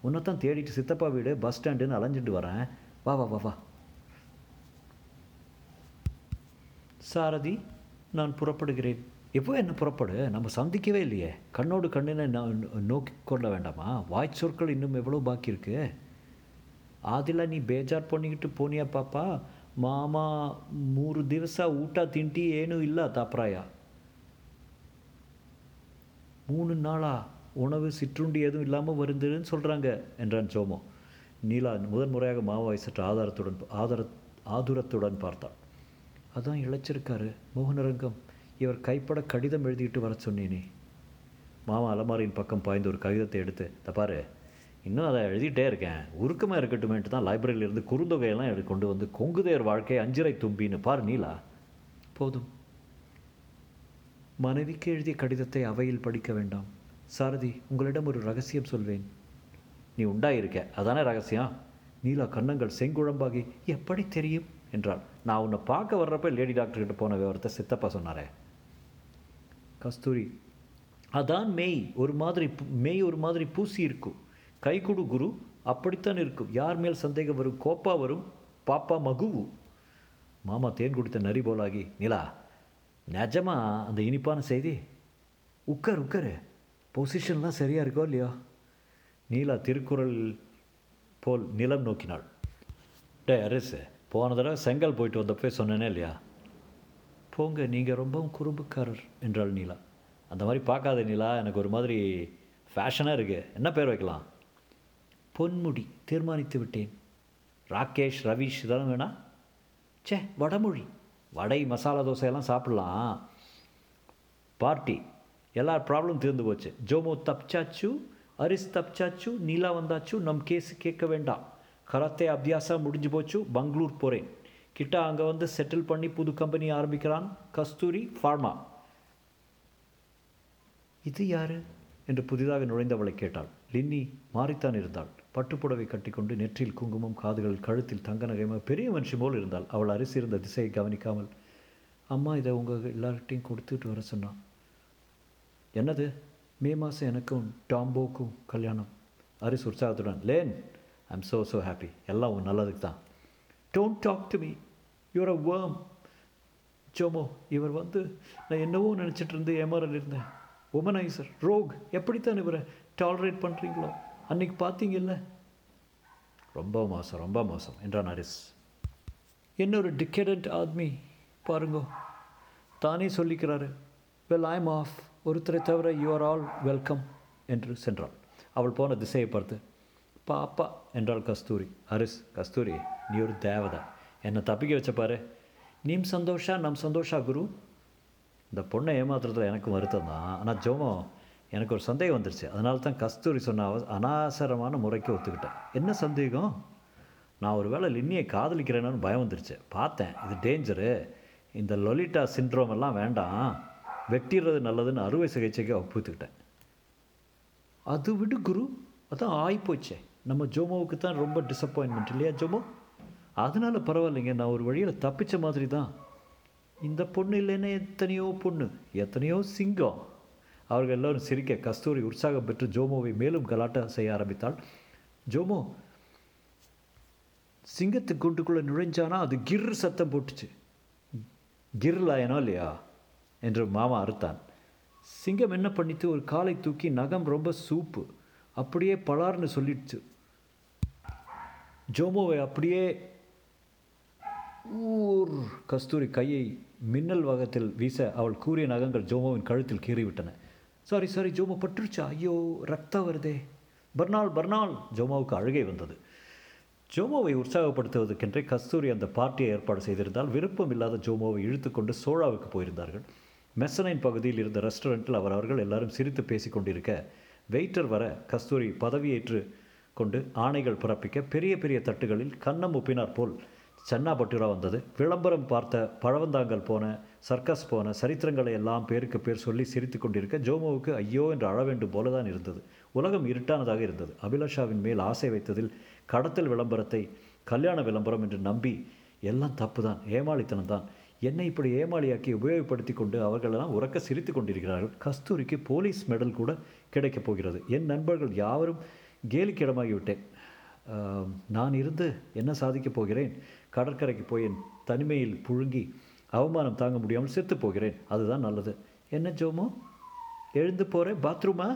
உன்னைத்தான் 0.00 0.36
தேடிட்டு 0.36 0.74
சித்தப்பா 0.76 1.08
வீடு 1.08 1.36
பஸ் 1.36 1.58
ஸ்டாண்டுன்னு 1.58 1.96
அலைஞ்சிட்டு 1.98 2.32
வரேன். 2.38 2.68
வா 3.04 3.14
வா 3.14 3.24
வா 3.24 3.38
வா. 3.42 3.54
சாரதி 6.98 7.60
நான் 8.12 8.34
புறப்படுகிறேன். 8.34 9.04
எப்போ 9.31 9.53
என்ன 9.57 9.71
புறப்படு 9.71 10.17
நம்ம 10.29 10.49
சந்திக்கவே 10.55 10.99
இல்லையே 11.01 11.31
கண்ணோடு 11.51 11.87
கண்ணினை 11.87 12.25
நான் 12.27 12.53
நோக்கி 12.85 13.13
கொள்ள 13.25 13.47
வேண்டாமா 13.49 13.87
வாய் 14.09 14.29
சொற்கள் 14.31 14.69
இன்னும் 14.69 14.93
எவ்வளோ 14.93 15.19
பாக்கி 15.19 15.51
இருக்கு 15.51 15.77
ಆದಿಲ್ಲ 17.07 17.41
ನೀ 17.45 17.57
ಬೇಜಾರು 17.65 18.05
ಪೊಣ್ಣಿಗಿಟ್ಟು 18.05 18.49
ಪೋನಿಯ 18.49 18.83
ಪಾಪ 18.89 19.15
ಮಾಮ 19.77 20.17
ಮೂರು 20.93 21.21
ದಿವಸ 21.27 21.57
ಊಟ 21.81 22.05
ತಿಂಟಿ 22.09 22.43
ಏನೂ 22.51 22.77
ಇಲ್ಲ 22.79 22.99
ತಾಪ್ರಾಯ 23.11 23.57
மூணு 26.47 26.75
நாளா 26.77 27.13
உணவு 27.55 27.87
சிற்றுண்டி 27.91 28.39
எதுவும் 28.41 28.65
இல்லாமல் 28.65 28.99
வருந்துன்னு 28.99 29.51
சொல்கிறாங்க 29.51 29.89
என்றான் 30.17 30.51
சோமோ 30.53 30.77
நீலா 31.47 31.71
முதன் 31.89 32.13
முறையாக 32.13 32.41
மாவாவை 32.41 32.77
சற்று 32.77 33.03
ஆதாரத்துடன் 33.03 33.59
ஆதார 33.73 34.01
ஆதுரத்துடன் 34.49 35.17
பார்த்தாள் 35.17 35.55
அதான் 36.35 36.63
இழைச்சிருக்காரு 36.65 37.29
மோகனரங்கம் 37.55 38.17
இவர் 38.62 38.84
கைப்பட 38.88 39.20
கடிதம் 39.32 39.66
எழுதிட்டு 39.68 39.98
வர 40.04 40.14
சொன்னேனே. 40.24 40.62
மாமா 41.68 41.88
அலமாரியின் 41.94 42.38
பக்கம் 42.38 42.64
பாய்ந்து 42.66 42.90
ஒரு 42.92 42.98
கடிதத்தை 43.04 43.40
எடுத்து 43.40 43.66
தப்பாரு 43.86 44.20
இன்னும் 44.88 45.08
அதை 45.08 45.20
எழுதிட்டே 45.30 45.64
இருக்கேன். 45.70 46.00
உருக்கமாக 46.22 46.60
இருக்கட்டுமேன்ட்டு 46.62 47.12
தான் 47.14 47.26
லைப்ரரியிலிருந்து 47.26 47.82
குறுந்தொகையெல்லாம் 47.90 48.50
எடுத்து 48.52 48.64
கொண்டு 48.64 48.86
வந்து 48.92 49.06
கொங்குதேர் 49.18 49.68
வாழ்க்கை 49.68 49.98
அஞ்சிரை 49.98 50.32
தும்பின்னு 50.44 50.78
பார் 50.86 51.04
நீலா. 51.08 51.32
போதும். 52.18 52.48
மனைவிக்கு 54.36 54.88
எழுதிய 54.92 55.16
கடிதத்தை 55.16 55.62
அவையில் 55.70 56.04
படிக்க 56.06 56.32
வேண்டாம். 56.32 56.66
சாரதி 57.16 57.52
உங்களிடம் 57.70 58.08
ஒரு 58.10 58.20
ரகசியம் 58.28 58.70
சொல்வேன். 58.72 59.04
நீ 59.96 60.04
உண்டாயிருக்க. 60.04 60.58
அதானே 60.80 61.02
ரகசியம்? 61.10 61.52
நீலா 62.02 62.26
கன்னங்கள் 62.36 62.78
செங்குழம்பாகி 62.78 63.42
எப்படி 63.74 64.04
தெரியும்? 64.16 64.48
என்றாள். 64.76 65.02
நான் 65.28 65.42
உன்னை 65.46 65.58
பார்க்க 65.64 66.00
வர்றப்ப 66.02 66.30
லேடி 66.38 66.52
டாக்டர் 66.52 66.82
கிட்ட 66.82 66.92
போன 66.92 67.16
விவரத்தை 67.16 67.50
சித்தப்பா 67.50 67.90
சொன்னாரே. 67.96 68.24
கஸ்தூரி. 69.82 70.26
அதான் 71.18 71.48
மெய் 71.58 71.80
ஒரு 72.02 72.14
மாதிரி 72.22 72.46
மெய் 72.84 73.02
ஒரு 73.08 73.18
மாதிரி 73.24 73.44
பூசி 73.56 73.80
இருக்கும். 73.88 74.18
கை 74.66 74.76
கொடு 74.80 75.02
குரு 75.06 75.28
அப்படித்தான் 75.72 76.20
இருக்கும். 76.24 76.52
யார் 76.60 76.78
மேல் 76.84 77.02
சந்தேகம் 77.04 77.40
வரும்? 77.40 77.58
கோப்பா 77.64 77.92
வரும் 78.04 78.24
பாப்பா 78.66 78.96
மகுவு. 79.08 79.42
மாமா 80.48 80.68
தேன் 80.78 80.96
குடித்த 80.96 81.18
நரி 81.26 81.40
போலாகி 81.40 81.82
நிலா 81.98 82.22
நிஜமா 83.10 83.54
அந்த 83.88 84.00
இனிப்பான 84.08 84.40
செய்தி? 84.52 84.74
உட்கார் 85.64 86.02
உட்கார் 86.04 86.32
பொசிஷன்லாம் 86.94 87.58
சரியாக 87.60 87.84
இருக்கோ 87.86 88.02
இல்லையோ? 88.02 88.30
நீலா 89.30 89.54
திருக்குறள் 89.66 90.16
போல் 91.24 91.44
நிலம் 91.60 91.86
நோக்கினாள். 91.86 92.24
டே 93.28 93.36
அரசு 93.48 93.78
போன 94.08 94.34
தடவை 94.34 94.58
செங்கல் 94.66 94.98
போயிட்டு 94.98 95.22
வந்தப்போ 95.22 95.50
சொன்னேனே 95.58 95.88
இல்லையா? 95.92 96.12
போங்க 97.34 97.66
நீங்கள் 97.66 97.98
ரொம்பவும் 98.00 98.34
குறும்புக்காரர் 98.38 99.02
என்றாள் 99.20 99.52
நீலா. 99.52 99.76
அந்த 100.28 100.44
மாதிரி 100.44 100.64
பார்க்காத 100.64 101.02
நீலா 101.02 101.28
எனக்கு 101.36 101.58
ஒரு 101.58 101.68
மாதிரி 101.68 101.96
ஃபேஷனாக 102.72 103.16
இருக்குது 103.18 103.52
என்ன 103.54 103.72
பேர் 103.72 103.86
வைக்கலாம்? 103.86 104.24
பொன்முடி 105.38 105.84
தீர்மானித்து 106.04 106.58
விட்டேன். 106.58 106.90
ராகேஷ் 107.70 108.20
ரவீஷ் 108.22 108.60
இதெல்லாம் 108.64 108.90
வேணா? 108.92 109.08
ச்சே 110.04 110.18
வடமொழி. 110.38 110.84
வடை 111.32 111.66
மசாலா 111.66 112.02
தோசையெல்லாம் 112.02 112.48
சாப்பிட்லாம். 112.50 113.18
பார்ட்டி. 114.56 115.02
எல்லா 115.52 115.74
ப்ராப்ளம் 115.78 116.22
தீர்ந்து 116.24 116.44
போச்சு. 116.44 116.74
ஜோமோ 116.86 117.12
தப்சாச்சு 117.28 117.90
அரிஸ் 118.38 118.70
தப்சாச்சு 118.72 119.30
நீலா 119.48 119.70
வந்தாச்சு 119.74 120.14
நம் 120.28 120.42
கேஸ் 120.42 120.78
கேட்க 120.78 121.06
வேண்டாம். 121.06 121.42
கராத்தே 121.92 122.28
அபியாசம் 122.28 122.84
முடிஞ்சு 122.86 123.08
போச்சு 123.08 123.38
பெங்களூர் 123.52 123.96
போகிறேன் 123.96 124.28
கிட்ட 124.76 124.94
அங்கே 125.08 125.24
வந்து 125.30 125.46
செட்டில் 125.56 125.88
பண்ணி 125.90 126.08
புது 126.18 126.30
கம்பெனி 126.42 126.68
ஆரம்பிக்கிறான் 126.78 127.26
கஸ்தூரி 127.56 128.02
ஃபார்மா 128.18 128.52
இது 131.04 131.22
யாரு? 131.26 131.56
என்று 132.10 132.22
புதிதாக 132.30 132.64
நுழைந்தவளை 132.70 133.12
கேட்டாள். 133.14 133.48
லின்னி 133.72 134.00
மாறித்தான் 134.36 134.76
இருந்தாள். 134.80 135.10
பட்டுப்புடவை 135.36 135.86
கட்டிக்கொண்டு 135.90 136.32
நெற்றில் 136.40 136.74
குங்குமம் 136.78 137.16
காதுகள் 137.22 137.62
கழுத்தில் 137.66 138.04
தங்க 138.08 138.26
நகைம 138.30 138.58
பெரிய 138.70 138.86
மனுஷி 138.96 139.16
போல் 139.22 139.38
இருந்தாள். 139.40 139.66
அவள் 139.74 139.92
அரிசி 139.94 140.16
இருந்த 140.20 140.38
திசையை 140.46 140.70
கவனிக்காமல் 140.78 141.28
அம்மா 142.14 142.32
இதை 142.40 142.52
உங்கள் 142.60 142.88
எல்லார்கிட்டையும் 142.94 143.46
கொடுத்துட்டு 143.48 143.86
வர 143.92 144.00
சொன்னான் 144.10 144.38
என்னது? 145.74 146.06
மே 146.64 146.72
மாதம் 146.82 147.08
எனக்கும் 147.12 147.46
டாம்போக்கும் 147.72 148.34
கல்யாணம். 148.52 148.90
அரிசி 149.40 149.66
உற்சாகத்துடன் 149.70 150.20
லேன் 150.30 150.52
ஐம் 151.14 151.26
ஸோ 151.30 151.40
ஸோ 151.52 151.60
ஹாப்பி 151.68 151.90
எல்லாம் 152.12 152.34
உன் 152.36 152.48
நல்லதுக்கு 152.50 152.84
தான். 152.88 153.00
Don't 153.76 153.96
talk 154.00 154.28
to 154.28 154.38
me 154.38 154.50
you're 155.14 155.28
a 155.28 155.36
worm 155.50 155.76
Jomo 156.98 157.28
இவர் 157.48 157.70
வந்து 157.70 158.18
நான் 158.48 158.58
என்னவோ 158.58 158.94
நினச்சிட்டு 158.94 159.28
இருந்து 159.28 159.66
ஏமாறல் 159.66 159.88
இருந்தேன். 159.88 160.26
உமனைசர் 160.72 161.30
ரோக் 161.40 161.74
எப்படித்தான் 161.90 162.36
இவரை 162.36 162.60
டாலரேட் 163.02 163.42
பண்ணுறீங்களோ 163.44 163.94
அன்னைக்கு 164.28 164.66
பார்த்தீங்கல்ல? 164.66 165.22
ரொம்ப 166.52 166.86
மோசம் 166.86 167.20
ரொம்ப 167.20 167.44
மோசம். 167.44 167.74
என்றான் 167.82 168.06
ஹரிஸ் 168.06 168.36
என்ன 169.56 169.76
ஒரு 169.76 169.92
டிக்கடண்ட் 169.92 170.46
ஆத்மி? 170.60 170.98
பாருங்கோ. 171.48 171.84
தானே 172.78 173.06
சொல்லிக்கிறாரு 173.06 173.72
வெல் 174.30 174.40
ஐம் 174.40 174.66
ஆஃப் 174.66 174.94
ஒருத்தரை 175.24 175.62
தவிர 175.62 175.92
யூ 175.92 176.12
ஆர் 176.12 176.22
ஆல் 176.22 176.44
வெல்கம் 176.62 177.02
என்று 177.46 177.76
சென்றாள் 177.84 178.10
அவள் 178.54 178.70
போன 178.70 178.94
திசையை 178.94 179.30
பார்த்து 179.30 179.60
பாப்பா 180.28 180.66
என்றாள் 180.92 181.22
கஸ்தூரி 181.22 181.66
ஹரிஸ் 181.90 182.18
கஸ்தூரி 182.32 182.74
நீ 183.08 183.16
ஒரு 183.20 183.34
தேவதை 183.38 183.78
என்னை 184.22 184.42
தப்பிக்க 184.42 184.74
வச்ச 184.74 185.20
நீம் 185.82 186.04
சந்தோஷா 186.12 186.58
நம் 186.58 186.82
சந்தோஷா 186.82 187.24
குரு 187.24 187.42
இந்த 188.50 188.62
பொண்ணை 188.70 188.92
ஏமாத்துறதுல 189.02 189.46
எனக்கு 189.46 189.70
வருத்தம் 189.70 190.06
தான் 190.06 190.28
ஆனால் 190.38 190.56
ஜோமோ 190.56 190.90
எனக்கு 191.50 191.74
ஒரு 191.74 191.82
சந்தேகம் 191.82 192.16
வந்துருச்சு 192.18 192.46
அதனால 192.48 192.78
தான் 192.78 192.96
கஸ்தூரி 192.96 193.38
சொன்ன 193.38 193.64
அவ 193.64 193.80
அனாசரமான 193.88 194.78
முறைக்கு 194.78 195.12
ஒத்துக்கிட்டேன் 195.12 195.56
என்ன 195.72 195.92
சந்தேகம் 195.92 196.52
நான் 197.40 197.54
ஒரு 197.54 197.68
வேளை 197.68 197.88
லின்னியை 197.94 198.24
காதலிக்கிறேன்னு 198.26 198.98
பயம் 198.98 199.28
வந்துருச்சு 199.28 199.56
பார்த்தேன் 199.68 200.14
இது 200.24 200.36
டேஞ்சரு 200.42 200.92
இந்த 201.52 201.76
லொலிட்டா 201.76 202.22
சிண்ட்ரோம் 202.36 202.68
எல்லாம் 202.68 202.94
வேண்டாம் 202.94 203.42
வெட்டிடுறது 204.10 204.60
நல்லதுன்னு 204.60 205.04
அறுவை 205.04 205.28
சிகிச்சைக்கு 205.28 205.74
ஒப்புத்துக்கிட்டேன் 205.78 206.36
அது 207.86 208.16
விடு 208.16 208.42
குரு 208.42 208.64
அதான் 209.10 209.36
ஆகிப்போச்சே 209.38 209.98
நம்ம 210.22 210.44
ஜோமோவுக்கு 210.44 210.96
தான் 210.96 211.20
ரொம்ப 211.22 211.40
டிசப்பாயின்மெண்ட் 211.40 212.10
இல்லையா 212.10 212.30
ஜோமோ? 212.30 212.62
அதனால 213.32 213.78
பரவாயில்லைங்க 213.78 214.34
நான் 214.34 214.54
ஒரு 214.54 214.64
வழியில் 214.64 214.98
தப்பிச்ச 215.00 215.38
மாதிரி 215.38 215.66
தான். 215.66 215.92
இந்த 216.82 217.04
பொண்ணு 217.04 217.36
இல்லைன்னா 217.36 217.70
எத்தனையோ 217.72 218.36
பொண்ணு 218.42 218.70
எத்தனையோ 218.92 219.42
சிங்கம். 219.42 220.06
அவர்கள் 220.68 220.94
எல்லோரும் 220.94 221.26
சிரிக்க 221.28 221.54
கஸ்தூரி 221.54 222.00
உற்சாகம் 222.00 222.44
பெற்று 222.44 222.66
ஜோமோவை 222.66 223.16
மேலும் 223.16 223.44
கலாட்டா 223.44 223.86
செய்ய 223.86 224.12
ஆரம்பித்தாள். 224.12 224.56
ஜோமோ 225.30 225.58
சிங்கத்து 227.78 228.12
கூண்டுக்குள்ளே 228.14 228.62
நுழைஞ்சானா 228.70 229.18
அது 229.26 229.36
கிர் 229.50 229.70
சத்தம் 229.70 230.10
போட்டுச்சு. 230.10 230.48
கிர் 231.80 232.00
லாயனோ 232.08 232.36
இல்லையா? 232.36 232.80
என்று 233.40 233.66
மாமா 233.66 234.04
அறுத்தான். 234.04 234.38
சிங்கம் 234.98 235.50
என்ன 235.50 235.68
பண்ணித்து 235.68 236.06
ஒரு 236.06 236.24
காலை 236.24 236.60
தூக்கி 236.60 236.90
நகம் 236.90 237.24
ரொம்ப 237.24 237.52
சூப்பு 237.68 238.02
அப்படியே 238.52 238.94
பலார்னு 238.94 239.48
சொல்லிடுச்சு. 239.54 239.98
ஜோமோவை 241.98 242.36
அப்படியே 242.40 242.82
ஊர் 244.72 245.32
கஸ்தூரி 245.66 246.08
கையை 246.08 246.42
மின்னல் 246.92 247.22
வகத்தில் 247.22 247.68
வீச 247.80 248.12
அவள் 248.12 248.36
கூறிய 248.44 248.66
நகங்கள் 248.66 249.08
ஜோமோவின் 249.10 249.48
கழுத்தில் 249.48 249.82
கீறிவிட்டன. 249.86 250.30
சாரி 250.82 251.06
சாரி 251.06 251.30
ஜோமோ 251.30 251.56
பட்டுருச்சா? 251.64 252.04
ஐயோ 252.14 252.34
ரத்தம் 252.62 253.06
வருதே. 253.08 253.34
பர்னால் 253.94 254.30
பர்னால் 254.36 254.74
ஜோமோவுக்கு 254.94 255.34
அழுகை 255.34 255.64
வந்தது. 255.64 255.96
ஜோமோவை 256.92 257.32
உற்சாகப்படுத்துவதற்கென்றே 257.34 258.44
கஸ்தூரி 258.44 258.88
அந்த 258.90 259.06
பார்ட்டியை 259.06 259.50
ஏற்பாடு 259.52 259.82
செய்திருந்தால் 259.86 260.30
விருப்பம் 260.30 260.70
இல்லாத 260.70 260.96
ஜோமோவை 260.96 261.40
இழுத்துக்கொண்டு 261.48 261.94
சோழாவுக்கு 262.04 262.48
போயிருந்தார்கள். 262.54 263.04
மெசனைன் 263.56 264.00
பகுதியில் 264.00 264.38
இருந்த 264.38 264.60
ரெஸ்டாரண்ட்டில் 264.60 265.18
அவர் 265.20 265.32
அவர்கள் 265.32 265.58
எல்லாரும் 265.58 265.94
சிரித்து 265.96 266.22
பேசிக்கொண்டிருக்க 266.22 266.92
வெயிட்டர் 267.50 267.88
வர 267.88 268.04
கஸ்தூரி 268.26 268.68
பதவியேற்று 268.84 269.40
கொண்டு 269.94 270.18
ஆணைகள் 270.44 270.82
பிறப்பிக்க 270.82 271.24
பெரிய 271.34 271.54
பெரிய 271.62 271.78
தட்டுகளில் 271.88 272.36
கண்ணம் 272.44 272.76
உப்பினார் 272.78 273.16
போல் 273.16 273.34
சென்னாபட்டுரா 273.90 274.46
வந்தது. 274.52 274.78
விளம்பரம் 274.98 275.46
பார்த்த 275.52 275.76
பழவந்தாங்கல் 276.02 276.64
போன 276.68 276.84
சர்க்கஸ் 277.28 277.68
போன 277.70 277.92
சரித்திரங்களை 278.00 278.52
எல்லாம் 278.58 278.86
பேருக்கு 278.90 279.18
பேர் 279.20 279.42
சொல்லி 279.46 279.64
சிரித்து 279.72 279.98
கொண்டிருக்க 279.98 280.38
ஜோமோவுக்கு 280.48 280.92
ஐயோ 281.02 281.24
என்று 281.34 281.46
அழ 281.50 281.60
வேண்டும் 281.68 281.92
போலதான் 281.96 282.28
இருந்தது. 282.32 282.60
உலகம் 282.98 283.26
இருட்டானதாக 283.32 283.82
இருந்தது. 283.88 284.12
அபிலாஷாவின் 284.26 284.82
மேல் 284.86 285.02
ஆசை 285.08 285.30
வைத்ததில் 285.34 285.70
கடத்தல் 286.12 286.50
விளம்பரத்தை 286.52 287.02
கல்யாண 287.52 287.78
விளம்பரம் 287.88 288.24
என்று 288.26 288.38
நம்பி 288.48 288.74
எல்லாம் 289.30 289.58
தப்பு 289.62 289.80
தான் 289.82 290.00
ஏமாளித்தனம் 290.18 290.72
தான். 290.74 290.86
என்னை 291.28 291.44
இப்படி 291.50 291.68
ஏமாளியாக்கி 291.82 292.30
உபயோகப்படுத்தி 292.38 292.92
கொண்டு 292.92 293.18
அவர்களெல்லாம் 293.26 293.74
உறக்க 293.76 293.98
சிரித்து 294.06 294.32
கொண்டிருக்கிறார்கள். 294.32 294.94
கஸ்தூரிக்கு 295.04 295.56
போலீஸ் 295.70 296.00
மெடல் 296.10 296.38
கூட 296.40 296.52
கிடைக்கப் 296.94 297.26
போகிறது. 297.26 297.58
என் 297.76 297.90
நண்பர்கள் 297.92 298.32
யாவரும் 298.44 298.80
கேலிக்கிடமாகிவிட்டேன். 299.28 300.22
நான் 301.48 301.74
இருந்து 301.74 302.06
என்ன 302.34 302.52
சாதிக்கப் 302.52 302.94
போகிறேன்? 302.94 303.32
கடற்கரைக்கு 303.70 304.24
போய் 304.24 304.44
என் 304.44 304.60
தனிமையில் 304.84 305.42
புழுங்கி 305.48 305.82
அவமானம் 306.26 306.74
தாங்க 306.74 306.98
முடியாமல் 306.98 307.34
செத்து 307.36 307.56
போகிறேன். 307.56 307.96
அதுதான் 308.08 308.40
நல்லது. 308.40 308.76
என்ன 309.10 309.30
ஜோமோ? 309.30 309.66
எழுந்து 310.52 310.86
போகிறேன் 310.86 311.22
பாத்ரூமா? 311.22 311.68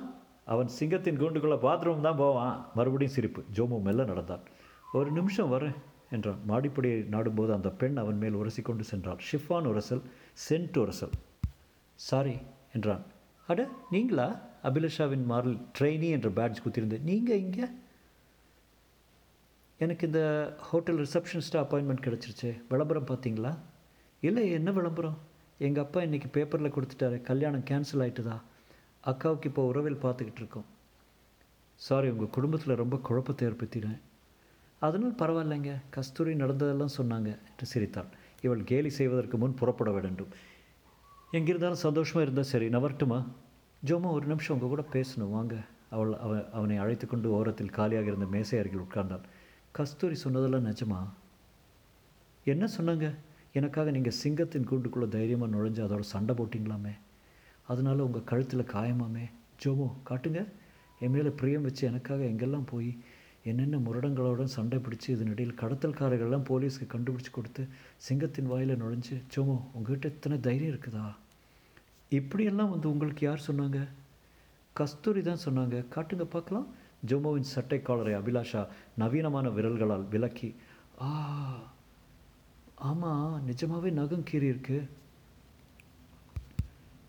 அவன் 0.44 0.68
சிங்கத்தின் 0.68 1.20
கூண்டுக்குள்ளே 1.20 1.58
பாத்ரூம் 1.66 2.00
தான் 2.00 2.16
போவான். 2.16 2.66
மறுபடியும் 2.74 3.12
சிரிப்பு. 3.12 3.44
ஜோமோ 3.54 3.80
மெல்ல 3.82 4.04
நடந்தான். 4.04 4.44
ஒரு 4.92 5.10
நிமிஷம் 5.10 5.52
வரேன் 5.52 5.76
என்றான். 6.10 6.40
மாடிப்படியை 6.48 6.98
நாடும்போது 7.14 7.52
அந்த 7.52 7.70
பெண் 7.70 7.96
அவன் 7.96 8.18
மேல் 8.18 8.36
உரசிக்கொண்டு 8.36 8.84
சென்றாள். 8.90 9.20
ஷிஃபான் 9.28 9.68
உரசல் 9.70 10.02
சென்ட் 10.48 10.78
உரசல். 10.82 11.14
சாரி 11.94 12.36
என்றான். 12.72 13.04
அட 13.46 13.68
நீங்களா? 13.90 14.28
அபிலாஷாவின் 14.68 15.26
மாரில் 15.30 15.58
ட்ரெயினி 15.78 16.08
என்ற 16.10 16.28
பேட்ஜ் 16.30 16.62
குத்திருந்து 16.64 17.00
நீங்கள் 17.00 17.38
இங்கே? 17.38 17.66
எனக்கு 19.78 20.06
இந்த 20.06 20.20
ஹோட்டல் 20.58 20.98
ரிசப்ஷனிஸ்ட்டாக 20.98 21.64
அப்பாயின்மெண்ட் 21.64 22.04
கிடச்சிருச்சு. 22.06 22.50
விளம்பரம் 22.68 23.06
பார்த்தீங்களா? 23.06 23.52
இல்லை 24.20 24.50
என்ன 24.50 24.70
விளம்பரம்? 24.70 25.18
எங்கள் 25.58 25.84
அப்பா 25.84 26.00
இன்றைக்கி 26.00 26.28
பேப்பரில் 26.32 26.72
கொடுத்துட்டாரு. 26.72 27.20
கல்யாணம் 27.20 27.66
கேன்சல் 27.70 28.02
ஆயிட்டுதா. 28.04 28.36
அக்காவுக்கு 29.04 29.44
இப்போ 29.44 29.64
உறவில் 29.66 30.02
பார்த்துக்கிட்டு 30.02 30.42
இருக்கோம். 30.42 30.64
சாரி 31.74 32.08
உங்கள் 32.08 32.34
குடும்பத்தில் 32.36 32.80
ரொம்ப 32.82 32.96
குழப்பத்தை 32.96 33.48
ஏற்படுத்தினேன் 33.48 34.00
அதனால் 34.78 35.14
பரவாயில்லைங்க. 35.18 35.72
கஸ்தூரி 35.90 36.34
நடந்ததெல்லாம் 36.34 36.96
சொன்னாங்க 36.96 37.30
என்று 37.50 37.66
சிரித்தாள். 37.72 38.10
இவள் 38.42 38.64
கேலி 38.64 38.90
செய்வதற்கு 38.90 39.36
முன் 39.36 39.54
புறப்பட 39.54 39.90
வேண்டும். 39.90 40.28
எங்கிருந்தாலும் 41.32 41.84
சந்தோஷமாக 41.86 42.24
இருந்தால் 42.26 42.50
சரி. 42.52 42.68
நான் 42.68 42.80
வரட்டுமா 42.80 43.26
ஜோமா 43.82 44.10
ஒரு 44.10 44.26
நிமிஷம் 44.26 44.60
உங்கள் 44.60 44.68
கூட 44.68 44.84
பேசணும். 44.92 45.30
வாங்க. 45.30 45.56
அவள் 45.90 46.12
அவன் 46.16 46.44
அவனை 46.52 46.76
அழைத்து 46.76 47.06
கொண்டு 47.06 47.30
ஓரத்தில் 47.30 47.70
காலியாக 47.70 48.06
இருந்த 48.06 48.26
மேசை 48.26 48.58
அருகில் 48.58 48.80
உட்கார்ந்தாள். 48.80 49.24
கஸ்தூரி 49.72 50.14
சொன்னதெல்லாம் 50.14 50.66
நிஜமா? 50.66 51.08
என்ன 52.44 52.68
சொன்னாங்க? 52.78 53.14
எனக்காக 53.52 53.90
நீங்கள் 53.90 54.16
சிங்கத்தின் 54.22 54.68
கூண்டுக்குள்ளே 54.70 55.08
தைரியமாக 55.08 55.56
நுழைஞ்சு 55.56 55.82
அதோட 55.86 56.00
சண்டை 56.00 56.34
போட்டிங்களாமே? 56.34 56.94
அதனால் 57.66 57.98
உங்கள் 57.98 58.24
கழுத்தில் 58.24 58.70
காயமாமே? 58.74 59.24
ஜோமோ 59.64 59.88
காட்டுங்க. 60.10 60.46
என் 60.98 61.10
மேலே 61.10 61.28
பிரியம் 61.28 61.62
வச்சு 61.62 61.86
எனக்காக 61.86 62.24
எங்கெல்லாம் 62.24 62.66
போய் 62.66 62.98
என்னென்ன 63.42 63.76
முரடங்களோட 63.76 64.44
சண்டை 64.44 64.78
பிடிச்சி 64.78 65.08
இதனிடையில் 65.08 65.58
கடத்தல்காரர்கள்லாம் 65.60 66.48
போலீஸ்க்கு 66.50 66.86
கண்டுபிடிச்சி 66.88 67.30
கொடுத்து 67.32 67.68
சிங்கத்தின் 67.96 68.46
வாயில் 68.46 68.80
நுழைஞ்சு 68.82 69.22
ஜோமோ 69.36 69.60
உங்ககிட்ட 69.72 70.08
இத்தனை 70.08 70.40
தைரியம் 70.40 70.74
இருக்குதா? 70.74 71.14
இப்படியெல்லாம் 72.08 72.70
வந்து 72.70 72.90
உங்களுக்கு 72.90 73.26
யார் 73.26 73.46
சொன்னாங்க? 73.46 73.88
கஸ்தூரி 74.76 75.22
தான் 75.22 75.44
சொன்னாங்க. 75.44 75.76
காட்டுங்க 75.94 76.24
பார்க்கலாம். 76.24 76.66
ஜோமோவின் 77.06 77.52
சட்டை 77.54 77.82
காலரை 77.82 78.14
அபிலாஷா 78.14 78.66
நவீனமான 78.98 79.48
விரல்களால் 79.48 80.10
விலக்கி. 80.12 80.54
ஆ 81.00 81.08
ஆமாம் 82.74 83.44
நிஜமாகவே 83.44 83.90
நகம் 83.90 84.24
கீறி 84.30 84.46
இருக்கு 84.52 84.88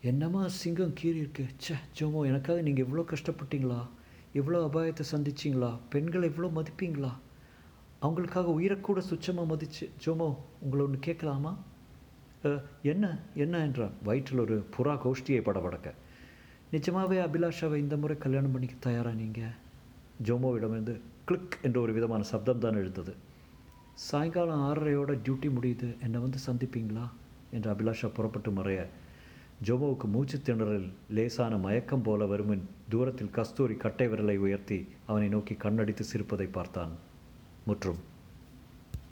என்னம்மா 0.01 0.47
சிங்கம் 0.47 0.93
கீறி 0.99 1.19
இருக்கு 1.23 1.45
ச்சே 1.57 1.75
ஜோமோ 1.99 2.25
எனக்காக 2.25 2.61
நீங்கள் 2.61 2.85
இவ்வளோ 2.85 3.03
கஷ்டப்பட்டீங்களா? 3.13 3.79
இவ்வளோ 4.35 4.59
அபாயத்தை 4.67 5.03
சந்திச்சிங்களா? 5.11 5.79
பெண்களை 5.89 6.29
இவ்வளோ 6.29 6.49
மதிப்பீங்களா? 6.57 7.11
அவங்களுக்காக 8.01 8.43
உயிரை 8.43 8.79
கூட 8.79 9.01
சுச்சமாக 9.01 9.55
மதிச்சு 9.55 9.89
ஜோமோ 10.05 10.35
உங்களை 10.59 10.85
ஒன்று 10.85 10.99
கேட்கலாமா? 10.99 11.57
என்ன 12.83 13.17
என்ன 13.35 13.59
என்றான்? 13.59 13.93
வயிற்றில் 14.03 14.39
ஒரு 14.39 14.65
புறா 14.77 14.95
கோஷ்டியை 15.05 15.41
படபடக்க 15.41 15.93
நிச்சயமாகவே 16.71 17.17
அபிலாஷாவை 17.27 17.75
இந்த 17.75 17.97
முறை 17.97 18.17
கல்யாணம் 18.17 18.51
பண்ணிக்க 18.51 18.75
தயாரா 18.79 19.11
நீங்கள் 19.11 19.53
ஜோமோவிடமிருந்து 20.23 20.99
கிளிக் 21.25 21.57
என்ற 21.61 21.79
ஒரு 21.79 21.93
விதமான 21.93 22.23
சப்தம் 22.23 22.59
தான் 22.59 22.73
எழுந்தது. 22.73 23.13
சாயங்காலம் 23.93 24.61
ஆறரையோட 24.61 25.11
டியூட்டி 25.25 25.49
முடியுது. 25.59 25.87
என்னை 26.01 26.19
வந்து 26.19 26.39
சந்திப்பீங்களா? 26.45 27.09
என்று 27.51 27.71
அபிலாஷா 27.71 28.07
புறப்பட்டு 28.13 28.51
மறைய. 28.51 28.85
ஜோமோவுக்கு 29.63 30.03
மூச்சு 30.03 30.39
திணறல் 30.45 30.89
லேசான 31.09 31.57
மயக்கம் 31.57 32.01
போல 32.01 32.25
வருமின் 32.25 32.65
தூரத்தில் 32.89 33.29
கஸ்தூரி 33.29 33.75
கட்டை 33.75 34.07
விரலை 34.07 34.37
உயர்த்தி 34.37 34.87
அவனை 35.05 35.27
நோக்கி 35.27 35.53
கண்ணடித்து 35.53 36.03
சிரிப்பதை 36.03 36.45
பார்த்தான். 36.45 36.91
முற்றும். 37.65 38.15